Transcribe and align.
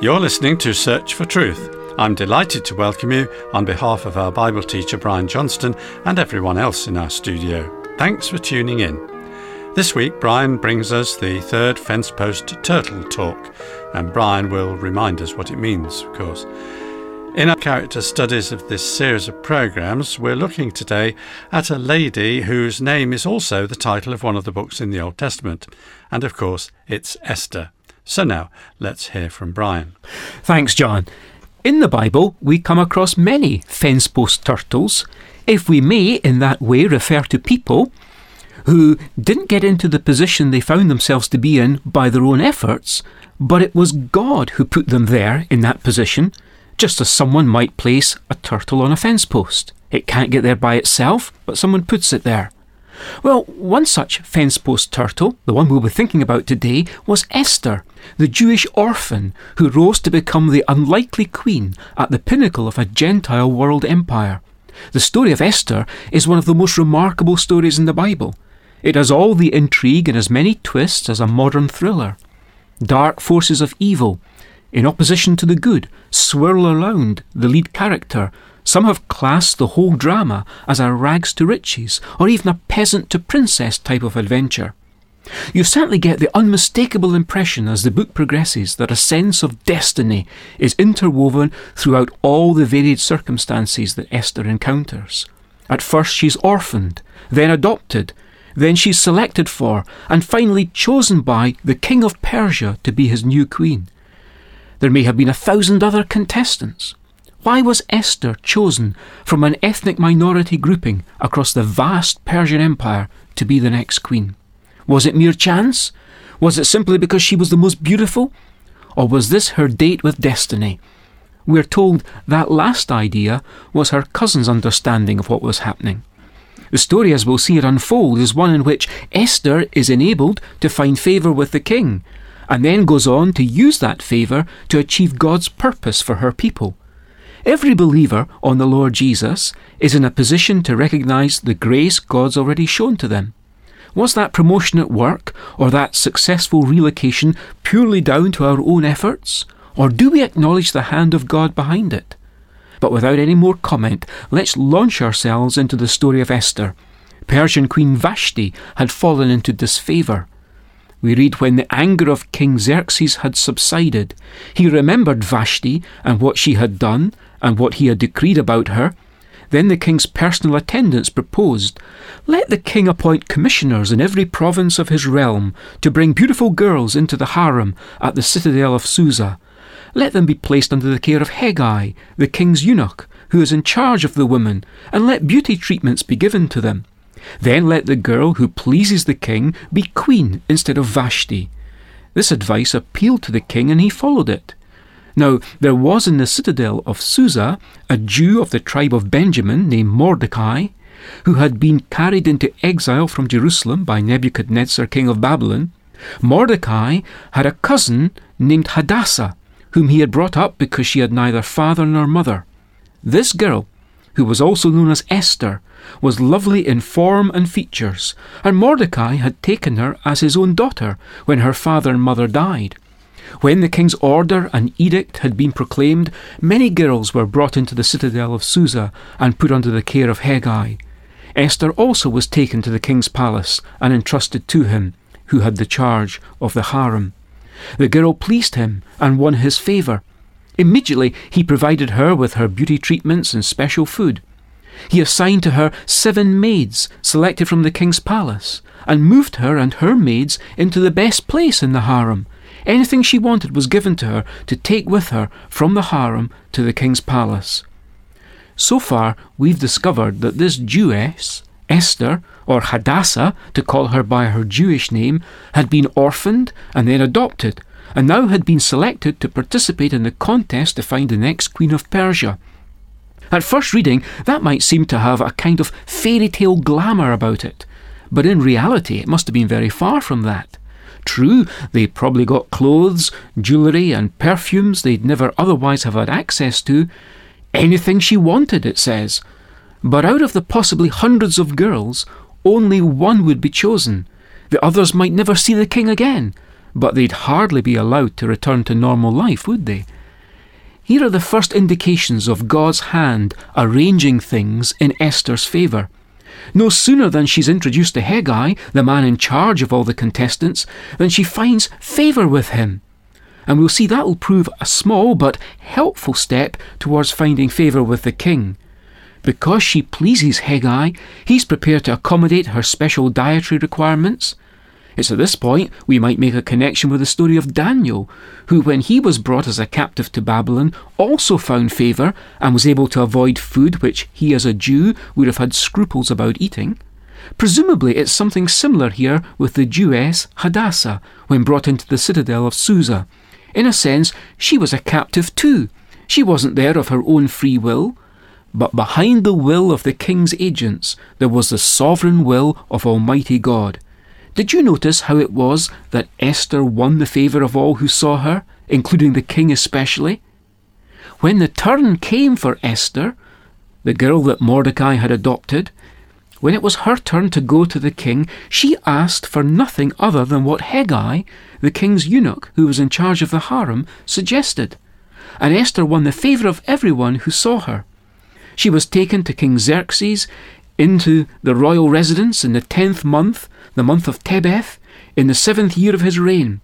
You're 0.00 0.20
listening 0.20 0.56
to 0.58 0.72
Search 0.74 1.14
for 1.14 1.24
Truth. 1.24 1.74
I'm 1.98 2.14
delighted 2.14 2.64
to 2.66 2.76
welcome 2.76 3.10
you 3.10 3.28
on 3.52 3.64
behalf 3.64 4.06
of 4.06 4.16
our 4.16 4.30
Bible 4.30 4.62
teacher 4.62 4.96
Brian 4.96 5.26
Johnston 5.26 5.74
and 6.04 6.20
everyone 6.20 6.56
else 6.56 6.86
in 6.86 6.96
our 6.96 7.10
studio. 7.10 7.68
Thanks 7.98 8.28
for 8.28 8.38
tuning 8.38 8.78
in. 8.78 8.94
This 9.74 9.96
week, 9.96 10.20
Brian 10.20 10.56
brings 10.56 10.92
us 10.92 11.16
the 11.16 11.40
third 11.40 11.80
fence 11.80 12.12
post 12.12 12.46
turtle 12.62 13.02
talk, 13.08 13.52
and 13.92 14.12
Brian 14.12 14.50
will 14.50 14.76
remind 14.76 15.20
us 15.20 15.34
what 15.34 15.50
it 15.50 15.56
means, 15.56 16.02
of 16.02 16.12
course. 16.12 16.44
In 17.34 17.50
our 17.50 17.56
character 17.56 18.00
studies 18.00 18.52
of 18.52 18.68
this 18.68 18.88
series 18.88 19.26
of 19.26 19.42
programs, 19.42 20.16
we're 20.16 20.36
looking 20.36 20.70
today 20.70 21.16
at 21.50 21.70
a 21.70 21.76
lady 21.76 22.42
whose 22.42 22.80
name 22.80 23.12
is 23.12 23.26
also 23.26 23.66
the 23.66 23.74
title 23.74 24.12
of 24.12 24.22
one 24.22 24.36
of 24.36 24.44
the 24.44 24.52
books 24.52 24.80
in 24.80 24.90
the 24.90 25.00
Old 25.00 25.18
Testament, 25.18 25.66
and 26.12 26.22
of 26.22 26.36
course, 26.36 26.70
it's 26.86 27.16
Esther. 27.24 27.72
So 28.08 28.24
now, 28.24 28.48
let's 28.78 29.10
hear 29.10 29.28
from 29.28 29.52
Brian. 29.52 29.94
Thanks, 30.42 30.74
John. 30.74 31.06
In 31.62 31.80
the 31.80 31.88
Bible, 31.88 32.36
we 32.40 32.58
come 32.58 32.78
across 32.78 33.18
many 33.18 33.58
fence 33.66 34.06
post 34.06 34.46
turtles, 34.46 35.06
if 35.46 35.68
we 35.68 35.82
may 35.82 36.14
in 36.14 36.38
that 36.38 36.62
way 36.62 36.86
refer 36.86 37.20
to 37.24 37.38
people 37.38 37.92
who 38.64 38.96
didn't 39.20 39.50
get 39.50 39.62
into 39.62 39.88
the 39.88 39.98
position 39.98 40.50
they 40.50 40.60
found 40.60 40.90
themselves 40.90 41.28
to 41.28 41.36
be 41.36 41.58
in 41.58 41.82
by 41.84 42.08
their 42.08 42.24
own 42.24 42.40
efforts, 42.40 43.02
but 43.38 43.60
it 43.60 43.74
was 43.74 43.92
God 43.92 44.50
who 44.50 44.64
put 44.64 44.88
them 44.88 45.04
there 45.06 45.46
in 45.50 45.60
that 45.60 45.82
position, 45.82 46.32
just 46.78 47.02
as 47.02 47.10
someone 47.10 47.46
might 47.46 47.76
place 47.76 48.16
a 48.30 48.36
turtle 48.36 48.80
on 48.80 48.90
a 48.90 48.96
fence 48.96 49.26
post. 49.26 49.74
It 49.90 50.06
can't 50.06 50.30
get 50.30 50.42
there 50.42 50.56
by 50.56 50.76
itself, 50.76 51.30
but 51.44 51.58
someone 51.58 51.84
puts 51.84 52.14
it 52.14 52.22
there. 52.22 52.52
Well, 53.22 53.44
one 53.44 53.86
such 53.86 54.18
fence 54.20 54.58
post 54.58 54.92
turtle, 54.92 55.36
the 55.46 55.54
one 55.54 55.68
we'll 55.68 55.80
be 55.80 55.88
thinking 55.88 56.22
about 56.22 56.46
today, 56.46 56.86
was 57.06 57.26
Esther, 57.30 57.84
the 58.16 58.28
Jewish 58.28 58.66
orphan 58.74 59.34
who 59.56 59.68
rose 59.68 59.98
to 60.00 60.10
become 60.10 60.50
the 60.50 60.64
unlikely 60.68 61.26
queen 61.26 61.74
at 61.96 62.10
the 62.10 62.18
pinnacle 62.18 62.68
of 62.68 62.78
a 62.78 62.84
Gentile 62.84 63.50
world 63.50 63.84
empire. 63.84 64.40
The 64.92 65.00
story 65.00 65.32
of 65.32 65.40
Esther 65.40 65.86
is 66.12 66.28
one 66.28 66.38
of 66.38 66.44
the 66.44 66.54
most 66.54 66.78
remarkable 66.78 67.36
stories 67.36 67.78
in 67.78 67.84
the 67.84 67.92
Bible. 67.92 68.34
It 68.82 68.94
has 68.94 69.10
all 69.10 69.34
the 69.34 69.52
intrigue 69.52 70.08
and 70.08 70.16
as 70.16 70.30
many 70.30 70.56
twists 70.56 71.08
as 71.08 71.20
a 71.20 71.26
modern 71.26 71.68
thriller. 71.68 72.16
Dark 72.80 73.20
forces 73.20 73.60
of 73.60 73.74
evil, 73.80 74.20
in 74.72 74.86
opposition 74.86 75.36
to 75.36 75.46
the 75.46 75.56
good, 75.56 75.88
swirl 76.10 76.66
around 76.66 77.22
the 77.34 77.48
lead 77.48 77.72
character 77.72 78.30
some 78.68 78.84
have 78.84 79.08
classed 79.08 79.56
the 79.56 79.68
whole 79.68 79.92
drama 79.92 80.44
as 80.66 80.78
a 80.78 80.92
rags 80.92 81.32
to 81.32 81.46
riches 81.46 82.02
or 82.20 82.28
even 82.28 82.48
a 82.48 82.60
peasant 82.68 83.08
to 83.08 83.18
princess 83.18 83.78
type 83.78 84.02
of 84.02 84.14
adventure. 84.14 84.74
You 85.54 85.64
certainly 85.64 85.96
get 85.96 86.18
the 86.18 86.28
unmistakable 86.36 87.14
impression 87.14 87.66
as 87.66 87.82
the 87.82 87.90
book 87.90 88.12
progresses 88.12 88.76
that 88.76 88.90
a 88.90 88.96
sense 88.96 89.42
of 89.42 89.64
destiny 89.64 90.26
is 90.58 90.74
interwoven 90.78 91.50
throughout 91.74 92.10
all 92.20 92.52
the 92.52 92.66
varied 92.66 93.00
circumstances 93.00 93.94
that 93.94 94.12
Esther 94.12 94.46
encounters. 94.46 95.24
At 95.70 95.80
first 95.80 96.14
she's 96.14 96.36
orphaned, 96.36 97.00
then 97.30 97.50
adopted, 97.50 98.12
then 98.54 98.76
she's 98.76 99.00
selected 99.00 99.48
for, 99.48 99.86
and 100.10 100.22
finally 100.22 100.66
chosen 100.74 101.22
by 101.22 101.54
the 101.64 101.74
king 101.74 102.04
of 102.04 102.20
Persia 102.20 102.76
to 102.82 102.92
be 102.92 103.08
his 103.08 103.24
new 103.24 103.46
queen. 103.46 103.88
There 104.80 104.90
may 104.90 105.02
have 105.02 105.16
been 105.16 105.28
a 105.28 105.34
thousand 105.34 105.82
other 105.82 106.04
contestants. 106.04 106.94
Why 107.42 107.62
was 107.62 107.82
Esther 107.90 108.36
chosen 108.42 108.96
from 109.24 109.42
an 109.42 109.56
ethnic 109.62 109.98
minority 109.98 110.56
grouping 110.56 111.04
across 111.20 111.52
the 111.52 111.62
vast 111.62 112.24
Persian 112.24 112.60
Empire 112.60 113.08
to 113.36 113.44
be 113.44 113.58
the 113.58 113.70
next 113.70 114.00
queen? 114.00 114.36
Was 114.86 115.06
it 115.06 115.16
mere 115.16 115.32
chance? 115.32 115.92
Was 116.40 116.58
it 116.58 116.64
simply 116.64 116.98
because 116.98 117.22
she 117.22 117.36
was 117.36 117.50
the 117.50 117.56
most 117.56 117.82
beautiful? 117.82 118.32
Or 118.96 119.08
was 119.08 119.30
this 119.30 119.50
her 119.50 119.68
date 119.68 120.02
with 120.02 120.20
destiny? 120.20 120.80
We're 121.46 121.62
told 121.62 122.04
that 122.26 122.50
last 122.50 122.92
idea 122.92 123.42
was 123.72 123.90
her 123.90 124.02
cousin's 124.02 124.48
understanding 124.48 125.18
of 125.18 125.28
what 125.28 125.42
was 125.42 125.60
happening. 125.60 126.02
The 126.70 126.78
story, 126.78 127.12
as 127.12 127.24
we'll 127.24 127.38
see 127.38 127.56
it 127.56 127.64
unfold, 127.64 128.18
is 128.18 128.34
one 128.34 128.52
in 128.52 128.64
which 128.64 128.88
Esther 129.12 129.66
is 129.72 129.88
enabled 129.88 130.40
to 130.60 130.68
find 130.68 130.98
favour 130.98 131.32
with 131.32 131.52
the 131.52 131.60
king, 131.60 132.04
and 132.48 132.64
then 132.64 132.84
goes 132.84 133.06
on 133.06 133.32
to 133.34 133.44
use 133.44 133.78
that 133.78 134.02
favour 134.02 134.46
to 134.68 134.78
achieve 134.78 135.18
God's 135.18 135.48
purpose 135.48 136.00
for 136.00 136.16
her 136.16 136.32
people. 136.32 136.76
Every 137.44 137.74
believer 137.74 138.26
on 138.42 138.58
the 138.58 138.66
Lord 138.66 138.94
Jesus 138.94 139.52
is 139.78 139.94
in 139.94 140.04
a 140.04 140.10
position 140.10 140.62
to 140.64 140.76
recognize 140.76 141.40
the 141.40 141.54
grace 141.54 141.98
God's 141.98 142.36
already 142.36 142.66
shown 142.66 142.96
to 142.98 143.08
them. 143.08 143.34
Was 143.94 144.14
that 144.14 144.32
promotion 144.32 144.78
at 144.78 144.90
work 144.90 145.34
or 145.56 145.70
that 145.70 145.94
successful 145.94 146.62
relocation 146.62 147.34
purely 147.62 148.00
down 148.00 148.32
to 148.32 148.44
our 148.44 148.60
own 148.60 148.84
efforts? 148.84 149.44
Or 149.76 149.88
do 149.88 150.10
we 150.10 150.22
acknowledge 150.22 150.72
the 150.72 150.90
hand 150.92 151.14
of 151.14 151.28
God 151.28 151.54
behind 151.54 151.92
it? 151.92 152.16
But 152.80 152.92
without 152.92 153.18
any 153.18 153.34
more 153.34 153.56
comment, 153.56 154.06
let's 154.30 154.56
launch 154.56 155.00
ourselves 155.00 155.56
into 155.56 155.76
the 155.76 155.88
story 155.88 156.20
of 156.20 156.30
Esther. 156.30 156.74
Persian 157.26 157.68
Queen 157.68 157.96
Vashti 157.96 158.52
had 158.76 158.90
fallen 158.90 159.30
into 159.30 159.52
disfavour. 159.52 160.26
We 161.00 161.14
read 161.14 161.40
when 161.40 161.56
the 161.56 161.72
anger 161.72 162.10
of 162.10 162.30
King 162.32 162.58
Xerxes 162.58 163.16
had 163.16 163.36
subsided, 163.36 164.14
he 164.52 164.68
remembered 164.68 165.22
Vashti 165.22 165.82
and 166.02 166.20
what 166.20 166.36
she 166.36 166.54
had 166.54 166.78
done 166.78 167.14
and 167.40 167.58
what 167.58 167.74
he 167.74 167.86
had 167.86 167.98
decreed 167.98 168.38
about 168.38 168.68
her. 168.68 168.94
Then 169.50 169.68
the 169.68 169.76
king's 169.76 170.06
personal 170.06 170.56
attendants 170.56 171.08
proposed, 171.08 171.80
Let 172.26 172.50
the 172.50 172.58
king 172.58 172.86
appoint 172.86 173.28
commissioners 173.28 173.92
in 173.92 174.00
every 174.00 174.24
province 174.24 174.78
of 174.78 174.88
his 174.88 175.06
realm 175.06 175.54
to 175.80 175.90
bring 175.90 176.12
beautiful 176.12 176.50
girls 176.50 176.94
into 176.94 177.16
the 177.16 177.26
harem 177.26 177.74
at 178.00 178.14
the 178.14 178.22
citadel 178.22 178.74
of 178.74 178.84
Susa. 178.84 179.38
Let 179.94 180.12
them 180.12 180.26
be 180.26 180.34
placed 180.34 180.72
under 180.72 180.90
the 180.90 180.98
care 180.98 181.22
of 181.22 181.30
Hegai, 181.30 181.94
the 182.16 182.26
king's 182.26 182.64
eunuch, 182.64 183.08
who 183.30 183.40
is 183.40 183.52
in 183.52 183.62
charge 183.62 184.04
of 184.04 184.14
the 184.14 184.26
women, 184.26 184.64
and 184.92 185.06
let 185.06 185.26
beauty 185.26 185.56
treatments 185.56 186.02
be 186.02 186.16
given 186.16 186.48
to 186.48 186.60
them. 186.60 186.84
Then 187.40 187.66
let 187.66 187.86
the 187.86 187.96
girl 187.96 188.34
who 188.34 188.48
pleases 188.48 189.04
the 189.04 189.14
king 189.14 189.54
be 189.72 189.82
queen 189.94 190.42
instead 190.48 190.78
of 190.78 190.86
Vashti. 190.86 191.50
This 192.14 192.32
advice 192.32 192.74
appealed 192.74 193.22
to 193.22 193.32
the 193.32 193.40
king, 193.40 193.70
and 193.70 193.80
he 193.80 193.88
followed 193.88 194.28
it. 194.28 194.54
Now, 195.14 195.40
there 195.60 195.74
was 195.74 196.06
in 196.06 196.18
the 196.18 196.26
citadel 196.26 196.82
of 196.86 197.00
Susa 197.00 197.58
a 197.90 197.96
Jew 197.96 198.40
of 198.40 198.50
the 198.50 198.60
tribe 198.60 198.94
of 198.94 199.10
Benjamin 199.10 199.68
named 199.68 199.88
Mordecai, 199.88 200.68
who 201.24 201.34
had 201.34 201.58
been 201.60 201.80
carried 201.90 202.28
into 202.28 202.52
exile 202.62 203.08
from 203.08 203.28
Jerusalem 203.28 203.84
by 203.84 204.00
Nebuchadnezzar, 204.00 204.86
king 204.86 205.08
of 205.08 205.20
Babylon. 205.20 205.72
Mordecai 206.22 207.00
had 207.32 207.46
a 207.46 207.52
cousin 207.52 208.12
named 208.38 208.68
Hadassah, 208.68 209.36
whom 209.72 209.88
he 209.88 210.00
had 210.00 210.10
brought 210.10 210.36
up 210.36 210.58
because 210.58 210.86
she 210.86 211.00
had 211.00 211.12
neither 211.12 211.42
father 211.42 211.84
nor 211.84 212.06
mother. 212.06 212.46
This 213.02 213.32
girl, 213.32 213.66
who 214.14 214.24
was 214.24 214.40
also 214.40 214.70
known 214.70 214.90
as 214.90 215.04
Esther, 215.10 215.60
was 216.00 216.20
lovely 216.20 216.66
in 216.66 216.80
form 216.80 217.30
and 217.34 217.48
features, 217.50 218.14
and 218.44 218.56
Mordecai 218.56 219.14
had 219.14 219.42
taken 219.42 219.76
her 219.76 219.96
as 220.04 220.20
his 220.20 220.36
own 220.36 220.54
daughter 220.54 220.98
when 221.24 221.40
her 221.40 221.52
father 221.52 221.90
and 221.90 222.02
mother 222.02 222.26
died. 222.26 222.76
When 223.40 223.60
the 223.60 223.68
king's 223.68 223.94
order 223.94 224.48
and 224.52 224.72
edict 224.78 225.18
had 225.18 225.36
been 225.36 225.52
proclaimed, 225.52 226.10
many 226.40 226.70
girls 226.70 227.12
were 227.12 227.26
brought 227.26 227.56
into 227.56 227.74
the 227.74 227.84
citadel 227.84 228.34
of 228.34 228.42
Susa 228.42 228.92
and 229.18 229.38
put 229.38 229.52
under 229.52 229.70
the 229.70 229.82
care 229.82 230.08
of 230.08 230.20
Hegai. 230.20 230.78
Esther 231.36 231.70
also 231.72 232.08
was 232.08 232.26
taken 232.26 232.62
to 232.62 232.70
the 232.70 232.80
king's 232.80 233.08
palace 233.08 233.60
and 233.80 233.92
entrusted 233.92 234.48
to 234.48 234.64
him, 234.64 234.94
who 235.26 235.40
had 235.40 235.56
the 235.56 235.66
charge 235.66 236.20
of 236.40 236.54
the 236.54 236.62
harem. 236.62 237.12
The 237.76 237.88
girl 237.88 238.14
pleased 238.14 238.54
him 238.54 238.82
and 238.98 239.18
won 239.18 239.34
his 239.34 239.58
favour. 239.58 240.02
Immediately 240.58 241.14
he 241.30 241.42
provided 241.42 241.90
her 241.90 242.14
with 242.14 242.34
her 242.34 242.48
beauty 242.48 242.76
treatments 242.76 243.32
and 243.32 243.44
special 243.44 243.86
food. 243.86 244.20
He 244.90 245.00
assigned 245.00 245.42
to 245.44 245.52
her 245.52 245.72
seven 245.86 246.38
maids 246.38 246.88
selected 247.00 247.48
from 247.48 247.62
the 247.62 247.70
king's 247.70 248.00
palace, 248.00 248.60
and 248.86 249.04
moved 249.04 249.36
her 249.36 249.56
and 249.56 249.74
her 249.74 249.96
maids 249.96 250.38
into 250.56 250.80
the 250.80 250.90
best 250.90 251.26
place 251.26 251.62
in 251.62 251.72
the 251.72 251.82
harem, 251.82 252.26
Anything 252.68 253.02
she 253.02 253.18
wanted 253.18 253.56
was 253.56 253.66
given 253.66 253.96
to 253.96 254.06
her 254.06 254.24
to 254.46 254.54
take 254.54 254.88
with 254.88 255.08
her 255.08 255.30
from 255.48 255.72
the 255.72 255.82
harem 255.82 256.30
to 256.52 256.62
the 256.62 256.74
king's 256.74 257.00
palace. 257.00 257.64
So 258.56 258.78
far, 258.78 259.16
we've 259.38 259.58
discovered 259.58 260.20
that 260.20 260.36
this 260.36 260.56
Jewess, 260.56 261.42
Esther, 261.70 262.22
or 262.46 262.60
Hadassah, 262.60 263.34
to 263.54 263.62
call 263.62 263.88
her 263.88 264.02
by 264.02 264.26
her 264.26 264.44
Jewish 264.44 264.92
name, 264.92 265.22
had 265.54 265.70
been 265.70 265.86
orphaned 265.94 266.52
and 266.74 266.86
then 266.86 267.00
adopted, 267.00 267.62
and 267.94 268.06
now 268.06 268.26
had 268.26 268.44
been 268.44 268.60
selected 268.60 269.20
to 269.20 269.28
participate 269.28 269.92
in 269.92 270.02
the 270.02 270.10
contest 270.10 270.76
to 270.76 270.82
find 270.82 271.08
the 271.08 271.16
next 271.16 271.48
queen 271.48 271.72
of 271.72 271.88
Persia. 271.90 272.38
At 273.30 273.44
first 273.44 273.74
reading, 273.74 274.02
that 274.24 274.42
might 274.42 274.62
seem 274.62 274.86
to 274.86 274.98
have 274.98 275.20
a 275.20 275.32
kind 275.32 275.60
of 275.60 275.72
fairy 275.86 276.28
tale 276.28 276.56
glamour 276.56 277.12
about 277.12 277.44
it, 277.44 277.66
but 278.10 278.26
in 278.26 278.40
reality, 278.40 278.98
it 278.98 279.08
must 279.08 279.26
have 279.26 279.34
been 279.34 279.48
very 279.48 279.68
far 279.68 280.00
from 280.00 280.22
that. 280.22 280.56
True, 281.04 281.46
they 281.72 281.86
probably 281.86 282.24
got 282.24 282.50
clothes, 282.50 283.10
jewellery, 283.40 283.92
and 283.92 284.16
perfumes 284.18 284.82
they'd 284.82 285.04
never 285.04 285.32
otherwise 285.38 285.84
have 285.84 285.94
had 285.94 286.10
access 286.10 286.60
to. 286.62 286.88
Anything 287.54 287.98
she 287.98 288.16
wanted, 288.16 288.66
it 288.66 288.78
says. 288.78 289.20
But 289.82 290.04
out 290.04 290.22
of 290.22 290.32
the 290.32 290.42
possibly 290.42 290.88
hundreds 290.88 291.38
of 291.38 291.56
girls, 291.56 292.04
only 292.44 292.80
one 292.80 293.24
would 293.24 293.40
be 293.40 293.48
chosen. 293.48 294.06
The 294.50 294.62
others 294.64 294.94
might 294.94 295.12
never 295.12 295.34
see 295.34 295.54
the 295.54 295.66
king 295.66 295.88
again, 295.88 296.34
but 296.74 296.94
they'd 296.94 297.12
hardly 297.12 297.60
be 297.60 297.74
allowed 297.74 298.16
to 298.16 298.26
return 298.26 298.64
to 298.64 298.74
normal 298.74 299.12
life, 299.12 299.46
would 299.46 299.66
they? 299.66 299.84
Here 300.82 301.04
are 301.04 301.10
the 301.10 301.20
first 301.20 301.52
indications 301.52 302.28
of 302.28 302.48
God's 302.48 302.80
hand 302.80 303.34
arranging 303.56 304.20
things 304.20 304.72
in 304.80 304.94
Esther's 305.00 305.44
favour. 305.44 305.90
No 306.54 306.68
sooner 306.68 307.10
than 307.10 307.26
she's 307.26 307.48
introduced 307.48 307.94
to 307.94 308.00
Hegai, 308.00 308.56
the 308.72 308.82
man 308.82 309.04
in 309.04 309.16
charge 309.16 309.60
of 309.60 309.72
all 309.72 309.84
the 309.84 309.92
contestants, 309.92 310.66
than 310.96 311.10
she 311.10 311.22
finds 311.22 311.68
favour 311.80 312.26
with 312.26 312.50
him. 312.50 312.80
And 313.46 313.58
we'll 313.58 313.68
see 313.68 313.86
that 313.86 314.06
will 314.06 314.16
prove 314.16 314.48
a 314.60 314.66
small 314.66 315.14
but 315.14 315.38
helpful 315.58 316.14
step 316.14 316.56
towards 316.78 317.10
finding 317.10 317.48
favour 317.48 317.82
with 317.82 318.02
the 318.02 318.12
king. 318.12 318.56
Because 319.22 319.62
she 319.62 319.82
pleases 319.82 320.40
Hegai, 320.40 320.96
he's 321.24 321.44
prepared 321.44 321.84
to 321.84 321.94
accommodate 321.94 322.48
her 322.48 322.62
special 322.62 323.10
dietary 323.10 323.58
requirements. 323.58 324.36
It's 324.98 325.12
at 325.12 325.18
this 325.18 325.36
point 325.36 325.70
we 325.86 326.00
might 326.00 326.18
make 326.18 326.34
a 326.34 326.42
connection 326.42 326.90
with 326.90 326.98
the 326.98 327.06
story 327.06 327.36
of 327.36 327.54
Daniel, 327.54 328.10
who, 328.46 328.60
when 328.60 328.80
he 328.80 328.98
was 328.98 329.18
brought 329.18 329.46
as 329.46 329.60
a 329.60 329.64
captive 329.64 330.10
to 330.10 330.20
Babylon, 330.20 330.74
also 330.96 331.38
found 331.38 331.72
favour 331.72 332.12
and 332.40 332.52
was 332.52 332.66
able 332.66 332.88
to 332.88 333.02
avoid 333.02 333.38
food 333.38 333.80
which 333.80 334.08
he, 334.12 334.34
as 334.34 334.44
a 334.44 334.52
Jew, 334.52 334.94
would 335.14 335.28
have 335.28 335.36
had 335.36 335.54
scruples 335.54 336.10
about 336.10 336.40
eating. 336.40 336.80
Presumably, 337.36 337.96
it's 337.96 338.10
something 338.10 338.48
similar 338.48 338.90
here 338.90 339.22
with 339.38 339.54
the 339.54 339.66
Jewess 339.66 340.26
Hadassah 340.38 341.00
when 341.28 341.44
brought 341.44 341.68
into 341.68 341.86
the 341.86 341.96
citadel 341.96 342.44
of 342.44 342.52
Susa. 342.52 343.06
In 343.54 343.66
a 343.66 343.72
sense, 343.72 344.12
she 344.36 344.58
was 344.58 344.72
a 344.72 344.80
captive 344.80 345.32
too. 345.36 345.68
She 346.08 346.24
wasn't 346.24 346.56
there 346.56 346.76
of 346.76 346.88
her 346.88 347.04
own 347.06 347.28
free 347.28 347.56
will. 347.56 347.96
But 348.52 348.74
behind 348.74 349.22
the 349.22 349.32
will 349.32 349.70
of 349.70 349.84
the 349.84 349.92
king's 349.92 350.34
agents, 350.40 350.96
there 351.18 351.28
was 351.28 351.50
the 351.50 351.58
sovereign 351.58 352.24
will 352.24 352.58
of 352.68 352.84
Almighty 352.84 353.38
God. 353.38 353.78
Did 354.38 354.52
you 354.52 354.62
notice 354.62 355.00
how 355.00 355.16
it 355.16 355.32
was 355.32 355.68
that 355.90 356.06
Esther 356.20 356.62
won 356.62 356.98
the 356.98 357.06
favour 357.06 357.42
of 357.42 357.56
all 357.56 357.74
who 357.74 357.88
saw 357.88 358.18
her, 358.18 358.44
including 358.68 359.14
the 359.14 359.20
king 359.20 359.50
especially? 359.50 360.22
When 361.18 361.40
the 361.40 361.48
turn 361.48 361.96
came 361.96 362.36
for 362.36 362.56
Esther, 362.62 363.16
the 363.82 363.94
girl 363.94 364.22
that 364.22 364.40
Mordecai 364.40 364.94
had 364.94 365.10
adopted, 365.10 365.72
when 366.38 366.54
it 366.54 366.62
was 366.62 366.86
her 366.86 366.94
turn 366.94 367.30
to 367.30 367.40
go 367.40 367.64
to 367.64 367.80
the 367.80 367.90
king, 367.90 368.28
she 368.48 368.76
asked 368.86 369.26
for 369.26 369.42
nothing 369.42 369.90
other 369.98 370.24
than 370.24 370.44
what 370.44 370.70
Hegai, 370.70 371.24
the 371.60 371.72
king's 371.72 372.06
eunuch 372.06 372.52
who 372.54 372.68
was 372.68 372.78
in 372.78 372.90
charge 372.90 373.22
of 373.22 373.32
the 373.32 373.40
harem, 373.50 373.88
suggested. 374.06 374.76
And 375.40 375.52
Esther 375.52 375.84
won 375.84 376.04
the 376.04 376.12
favour 376.12 376.46
of 376.46 376.62
everyone 376.68 377.16
who 377.16 377.32
saw 377.32 377.58
her. 377.58 377.84
She 378.54 378.70
was 378.70 378.86
taken 378.86 379.24
to 379.24 379.32
King 379.32 379.58
Xerxes 379.58 380.28
into 380.78 381.26
the 381.42 381.56
royal 381.56 381.90
residence 381.90 382.44
in 382.44 382.52
the 382.52 382.60
tenth 382.60 383.04
month, 383.04 383.48
the 383.74 383.82
month 383.82 384.08
of 384.08 384.22
Tebeth, 384.22 384.78
in 385.16 385.26
the 385.26 385.34
seventh 385.34 385.76
year 385.76 385.94
of 385.94 386.00
his 386.00 386.18
reign. 386.18 386.60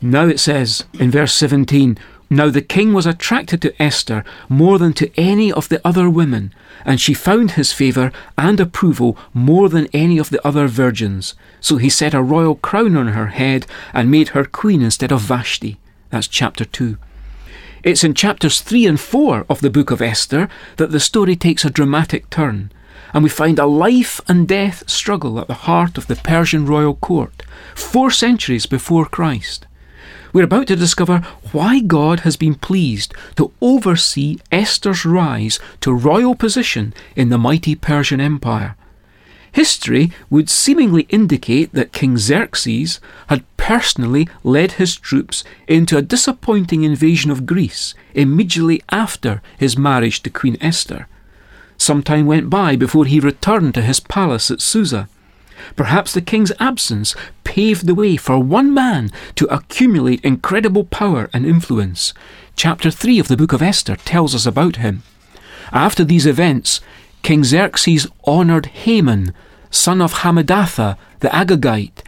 Now 0.00 0.26
it 0.26 0.38
says 0.38 0.84
in 0.94 1.10
verse 1.10 1.32
17, 1.32 1.98
Now 2.28 2.50
the 2.50 2.60
king 2.60 2.92
was 2.92 3.06
attracted 3.06 3.62
to 3.62 3.82
Esther 3.82 4.22
more 4.50 4.78
than 4.78 4.92
to 4.94 5.10
any 5.18 5.50
of 5.50 5.70
the 5.70 5.80
other 5.86 6.10
women, 6.10 6.52
and 6.84 7.00
she 7.00 7.14
found 7.14 7.52
his 7.52 7.72
favour 7.72 8.12
and 8.36 8.60
approval 8.60 9.16
more 9.32 9.70
than 9.70 9.88
any 9.94 10.18
of 10.18 10.28
the 10.28 10.46
other 10.46 10.66
virgins. 10.66 11.34
So 11.60 11.78
he 11.78 11.88
set 11.88 12.12
a 12.12 12.22
royal 12.22 12.56
crown 12.56 12.96
on 12.96 13.08
her 13.08 13.28
head 13.28 13.66
and 13.94 14.10
made 14.10 14.28
her 14.28 14.44
queen 14.44 14.82
instead 14.82 15.10
of 15.10 15.22
Vashti. 15.22 15.78
That's 16.10 16.28
chapter 16.28 16.66
2. 16.66 16.98
It's 17.82 18.04
in 18.04 18.14
chapters 18.14 18.60
3 18.60 18.86
and 18.86 19.00
4 19.00 19.46
of 19.48 19.60
the 19.60 19.70
book 19.70 19.90
of 19.90 20.02
Esther 20.02 20.48
that 20.76 20.90
the 20.90 21.00
story 21.00 21.36
takes 21.36 21.64
a 21.64 21.70
dramatic 21.70 22.28
turn 22.30 22.70
and 23.14 23.22
we 23.22 23.30
find 23.30 23.58
a 23.58 23.64
life 23.64 24.20
and 24.28 24.46
death 24.48 24.88
struggle 24.90 25.38
at 25.38 25.46
the 25.46 25.54
heart 25.54 25.96
of 25.96 26.08
the 26.08 26.16
Persian 26.16 26.66
royal 26.66 26.96
court, 26.96 27.44
four 27.74 28.10
centuries 28.10 28.66
before 28.66 29.06
Christ. 29.06 29.66
We're 30.32 30.44
about 30.44 30.66
to 30.66 30.76
discover 30.76 31.20
why 31.52 31.78
God 31.78 32.20
has 32.20 32.36
been 32.36 32.56
pleased 32.56 33.14
to 33.36 33.52
oversee 33.60 34.38
Esther's 34.50 35.06
rise 35.06 35.60
to 35.80 35.94
royal 35.94 36.34
position 36.34 36.92
in 37.14 37.28
the 37.28 37.38
mighty 37.38 37.76
Persian 37.76 38.20
Empire. 38.20 38.74
History 39.52 40.10
would 40.28 40.50
seemingly 40.50 41.02
indicate 41.02 41.72
that 41.74 41.92
King 41.92 42.18
Xerxes 42.18 42.98
had 43.28 43.44
personally 43.56 44.28
led 44.42 44.72
his 44.72 44.96
troops 44.96 45.44
into 45.68 45.96
a 45.96 46.02
disappointing 46.02 46.82
invasion 46.82 47.30
of 47.30 47.46
Greece 47.46 47.94
immediately 48.12 48.82
after 48.90 49.40
his 49.56 49.78
marriage 49.78 50.20
to 50.24 50.30
Queen 50.30 50.56
Esther. 50.60 51.06
Some 51.84 52.02
time 52.02 52.24
went 52.24 52.48
by 52.48 52.76
before 52.76 53.04
he 53.04 53.20
returned 53.20 53.74
to 53.74 53.82
his 53.82 54.00
palace 54.00 54.50
at 54.50 54.62
Susa. 54.62 55.06
Perhaps 55.76 56.14
the 56.14 56.22
king's 56.22 56.50
absence 56.58 57.14
paved 57.44 57.86
the 57.86 57.94
way 57.94 58.16
for 58.16 58.38
one 58.38 58.72
man 58.72 59.10
to 59.34 59.54
accumulate 59.54 60.24
incredible 60.24 60.84
power 60.84 61.28
and 61.34 61.44
influence. 61.44 62.14
Chapter 62.56 62.90
3 62.90 63.18
of 63.18 63.28
the 63.28 63.36
book 63.36 63.52
of 63.52 63.60
Esther 63.60 63.96
tells 63.96 64.34
us 64.34 64.46
about 64.46 64.76
him. 64.76 65.02
After 65.72 66.04
these 66.04 66.24
events, 66.24 66.80
King 67.22 67.44
Xerxes 67.44 68.06
honoured 68.26 68.64
Haman, 68.84 69.34
son 69.70 70.00
of 70.00 70.20
Hammedatha 70.20 70.96
the 71.20 71.28
Agagite, 71.28 72.02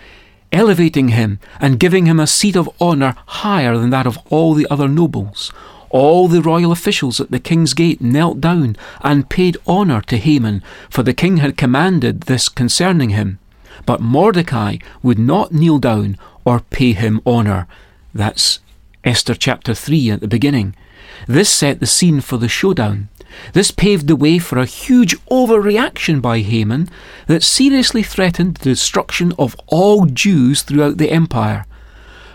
elevating 0.52 1.08
him 1.08 1.38
and 1.61 1.78
giving 1.78 2.06
him 2.06 2.19
a 2.19 2.26
seat 2.26 2.56
of 2.56 2.70
honour 2.81 3.14
higher 3.26 3.76
than 3.76 3.90
that 3.90 4.06
of 4.06 4.19
all 4.31 4.55
the 4.55 4.67
other 4.70 4.88
nobles. 4.88 5.52
All 5.96 6.28
the 6.28 6.43
royal 6.43 6.72
officials 6.72 7.22
at 7.22 7.31
the 7.31 7.40
king's 7.40 7.72
gate 7.72 8.02
knelt 8.02 8.38
down 8.38 8.76
and 9.00 9.31
paid 9.31 9.56
honour 9.66 10.02
to 10.02 10.19
Haman, 10.19 10.62
for 10.90 11.02
the 11.02 11.14
king 11.14 11.38
had 11.38 11.56
commanded 11.56 12.25
this 12.25 12.50
concerning 12.50 13.08
him. 13.08 13.38
But 13.87 14.02
Mordecai 14.02 14.76
would 15.02 15.19
not 15.19 15.52
kneel 15.52 15.78
down 15.78 16.19
or 16.44 16.60
pay 16.60 16.93
him 16.93 17.22
honour. 17.26 17.66
That's 18.12 18.60
Esther 19.04 19.34
chapter 19.34 19.72
3 19.72 20.10
at 20.10 20.20
the 20.20 20.28
beginning. 20.28 20.76
This 21.26 21.48
set 21.48 21.81
the 21.81 21.87
scene 21.87 22.20
for 22.20 22.37
the 22.37 22.46
showdown. 22.46 23.08
This 23.54 23.70
paved 23.70 24.06
the 24.06 24.16
way 24.16 24.38
for 24.38 24.58
a 24.58 24.66
huge 24.66 25.16
overreaction 25.28 26.20
by 26.20 26.40
Haman 26.40 26.90
that 27.26 27.42
seriously 27.42 28.02
threatened 28.02 28.56
the 28.56 28.69
destruction 28.69 29.32
of 29.38 29.56
all 29.66 30.04
Jews 30.04 30.60
throughout 30.60 30.99
the 30.99 31.10
empire. 31.10 31.64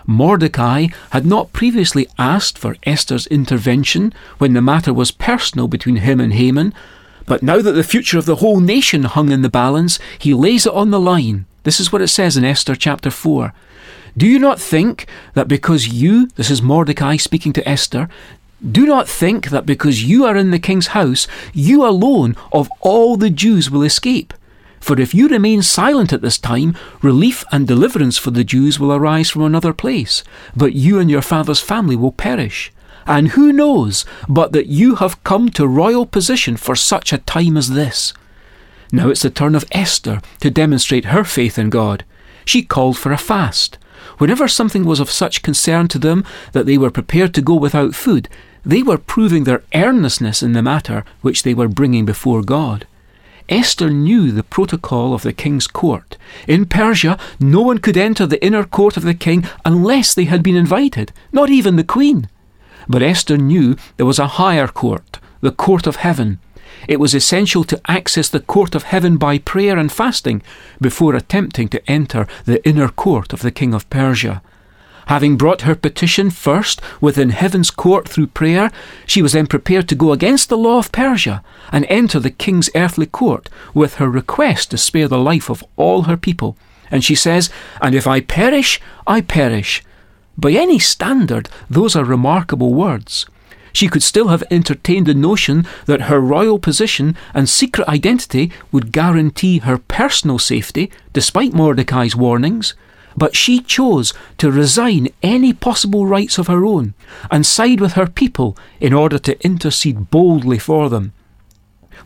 Mordecai 0.06 0.88
had 1.10 1.26
not 1.26 1.52
previously 1.52 2.08
asked 2.18 2.58
for 2.58 2.76
Esther's 2.84 3.26
intervention 3.28 4.12
when 4.38 4.52
the 4.52 4.62
matter 4.62 4.92
was 4.92 5.10
personal 5.10 5.68
between 5.68 5.96
him 5.96 6.20
and 6.20 6.32
Haman, 6.32 6.74
but 7.26 7.42
now 7.42 7.62
that 7.62 7.72
the 7.72 7.84
future 7.84 8.18
of 8.18 8.26
the 8.26 8.36
whole 8.36 8.60
nation 8.60 9.04
hung 9.04 9.30
in 9.30 9.42
the 9.42 9.48
balance, 9.48 9.98
he 10.18 10.34
lays 10.34 10.66
it 10.66 10.72
on 10.72 10.90
the 10.90 11.00
line. 11.00 11.46
This 11.62 11.78
is 11.78 11.92
what 11.92 12.02
it 12.02 12.08
says 12.08 12.36
in 12.36 12.44
Esther 12.44 12.74
chapter 12.74 13.10
4. 13.10 13.52
Do 14.16 14.26
you 14.26 14.38
not 14.38 14.60
think 14.60 15.06
that 15.34 15.48
because 15.48 15.88
you, 15.88 16.26
this 16.36 16.50
is 16.50 16.60
Mordecai 16.60 17.16
speaking 17.16 17.52
to 17.54 17.68
Esther, 17.68 18.08
do 18.70 18.86
not 18.86 19.08
think 19.08 19.50
that 19.50 19.66
because 19.66 20.04
you 20.04 20.24
are 20.24 20.36
in 20.36 20.50
the 20.50 20.58
king's 20.58 20.88
house, 20.88 21.26
you 21.52 21.84
alone 21.84 22.36
of 22.52 22.68
all 22.80 23.16
the 23.16 23.30
Jews 23.30 23.70
will 23.70 23.82
escape. 23.82 24.34
For 24.82 25.00
if 25.00 25.14
you 25.14 25.28
remain 25.28 25.62
silent 25.62 26.12
at 26.12 26.22
this 26.22 26.38
time, 26.38 26.76
relief 27.02 27.44
and 27.52 27.68
deliverance 27.68 28.18
for 28.18 28.32
the 28.32 28.42
Jews 28.42 28.80
will 28.80 28.92
arise 28.92 29.30
from 29.30 29.42
another 29.42 29.72
place, 29.72 30.24
but 30.56 30.72
you 30.72 30.98
and 30.98 31.08
your 31.08 31.22
father's 31.22 31.60
family 31.60 31.94
will 31.94 32.10
perish. 32.10 32.72
And 33.06 33.28
who 33.28 33.52
knows 33.52 34.04
but 34.28 34.50
that 34.52 34.66
you 34.66 34.96
have 34.96 35.22
come 35.22 35.50
to 35.50 35.68
royal 35.68 36.04
position 36.04 36.56
for 36.56 36.74
such 36.74 37.12
a 37.12 37.18
time 37.18 37.56
as 37.56 37.70
this? 37.70 38.12
Now 38.90 39.08
it's 39.08 39.22
the 39.22 39.30
turn 39.30 39.54
of 39.54 39.64
Esther 39.70 40.20
to 40.40 40.50
demonstrate 40.50 41.06
her 41.06 41.22
faith 41.22 41.60
in 41.60 41.70
God. 41.70 42.04
She 42.44 42.64
called 42.64 42.98
for 42.98 43.12
a 43.12 43.16
fast. 43.16 43.78
Whenever 44.18 44.48
something 44.48 44.84
was 44.84 44.98
of 44.98 45.12
such 45.12 45.42
concern 45.42 45.86
to 45.88 45.98
them 46.00 46.24
that 46.50 46.66
they 46.66 46.76
were 46.76 46.90
prepared 46.90 47.34
to 47.34 47.40
go 47.40 47.54
without 47.54 47.94
food, 47.94 48.28
they 48.64 48.82
were 48.82 48.98
proving 48.98 49.44
their 49.44 49.62
earnestness 49.72 50.42
in 50.42 50.54
the 50.54 50.62
matter 50.62 51.04
which 51.20 51.44
they 51.44 51.54
were 51.54 51.68
bringing 51.68 52.04
before 52.04 52.42
God. 52.42 52.84
Esther 53.52 53.90
knew 53.90 54.32
the 54.32 54.42
protocol 54.42 55.12
of 55.12 55.20
the 55.20 55.32
king's 55.34 55.66
court. 55.66 56.16
In 56.48 56.64
Persia, 56.64 57.18
no 57.38 57.60
one 57.60 57.76
could 57.76 57.98
enter 57.98 58.24
the 58.24 58.42
inner 58.42 58.64
court 58.64 58.96
of 58.96 59.02
the 59.02 59.12
king 59.12 59.46
unless 59.62 60.14
they 60.14 60.24
had 60.24 60.42
been 60.42 60.56
invited, 60.56 61.12
not 61.32 61.50
even 61.50 61.76
the 61.76 61.84
queen. 61.84 62.30
But 62.88 63.02
Esther 63.02 63.36
knew 63.36 63.76
there 63.98 64.06
was 64.06 64.18
a 64.18 64.38
higher 64.40 64.68
court, 64.68 65.18
the 65.42 65.52
court 65.52 65.86
of 65.86 65.96
heaven. 65.96 66.38
It 66.88 66.98
was 66.98 67.12
essential 67.12 67.62
to 67.64 67.80
access 67.86 68.30
the 68.30 68.40
court 68.40 68.74
of 68.74 68.84
heaven 68.84 69.18
by 69.18 69.36
prayer 69.36 69.76
and 69.76 69.92
fasting 69.92 70.42
before 70.80 71.14
attempting 71.14 71.68
to 71.68 71.90
enter 71.90 72.26
the 72.46 72.66
inner 72.66 72.88
court 72.88 73.34
of 73.34 73.42
the 73.42 73.52
king 73.52 73.74
of 73.74 73.88
Persia. 73.90 74.40
Having 75.12 75.36
brought 75.36 75.60
her 75.68 75.74
petition 75.74 76.30
first 76.30 76.80
within 76.98 77.28
heaven's 77.28 77.70
court 77.70 78.08
through 78.08 78.28
prayer, 78.28 78.70
she 79.04 79.20
was 79.20 79.34
then 79.34 79.46
prepared 79.46 79.86
to 79.90 79.94
go 79.94 80.10
against 80.10 80.48
the 80.48 80.56
law 80.56 80.78
of 80.78 80.90
Persia 80.90 81.44
and 81.70 81.84
enter 81.90 82.18
the 82.18 82.30
king's 82.30 82.70
earthly 82.74 83.04
court 83.04 83.50
with 83.74 83.96
her 83.96 84.08
request 84.08 84.70
to 84.70 84.78
spare 84.78 85.08
the 85.08 85.18
life 85.18 85.50
of 85.50 85.62
all 85.76 86.04
her 86.04 86.16
people. 86.16 86.56
And 86.90 87.04
she 87.04 87.14
says, 87.14 87.50
And 87.82 87.94
if 87.94 88.06
I 88.06 88.22
perish, 88.22 88.80
I 89.06 89.20
perish. 89.20 89.84
By 90.38 90.52
any 90.52 90.78
standard, 90.78 91.50
those 91.68 91.94
are 91.94 92.06
remarkable 92.06 92.72
words. 92.72 93.26
She 93.74 93.88
could 93.88 94.02
still 94.02 94.28
have 94.28 94.44
entertained 94.50 95.04
the 95.04 95.12
notion 95.12 95.66
that 95.84 96.08
her 96.08 96.20
royal 96.20 96.58
position 96.58 97.18
and 97.34 97.50
secret 97.50 97.86
identity 97.86 98.50
would 98.70 98.92
guarantee 98.92 99.58
her 99.58 99.76
personal 99.76 100.38
safety, 100.38 100.90
despite 101.12 101.52
Mordecai's 101.52 102.16
warnings 102.16 102.72
But 103.16 103.36
she 103.36 103.60
chose 103.60 104.14
to 104.38 104.50
resign 104.50 105.08
any 105.22 105.52
possible 105.52 106.06
rights 106.06 106.38
of 106.38 106.46
her 106.46 106.64
own 106.64 106.94
and 107.30 107.44
side 107.44 107.80
with 107.80 107.92
her 107.92 108.06
people 108.06 108.56
in 108.80 108.92
order 108.92 109.18
to 109.18 109.44
intercede 109.44 110.10
boldly 110.10 110.58
for 110.58 110.88
them. 110.88 111.12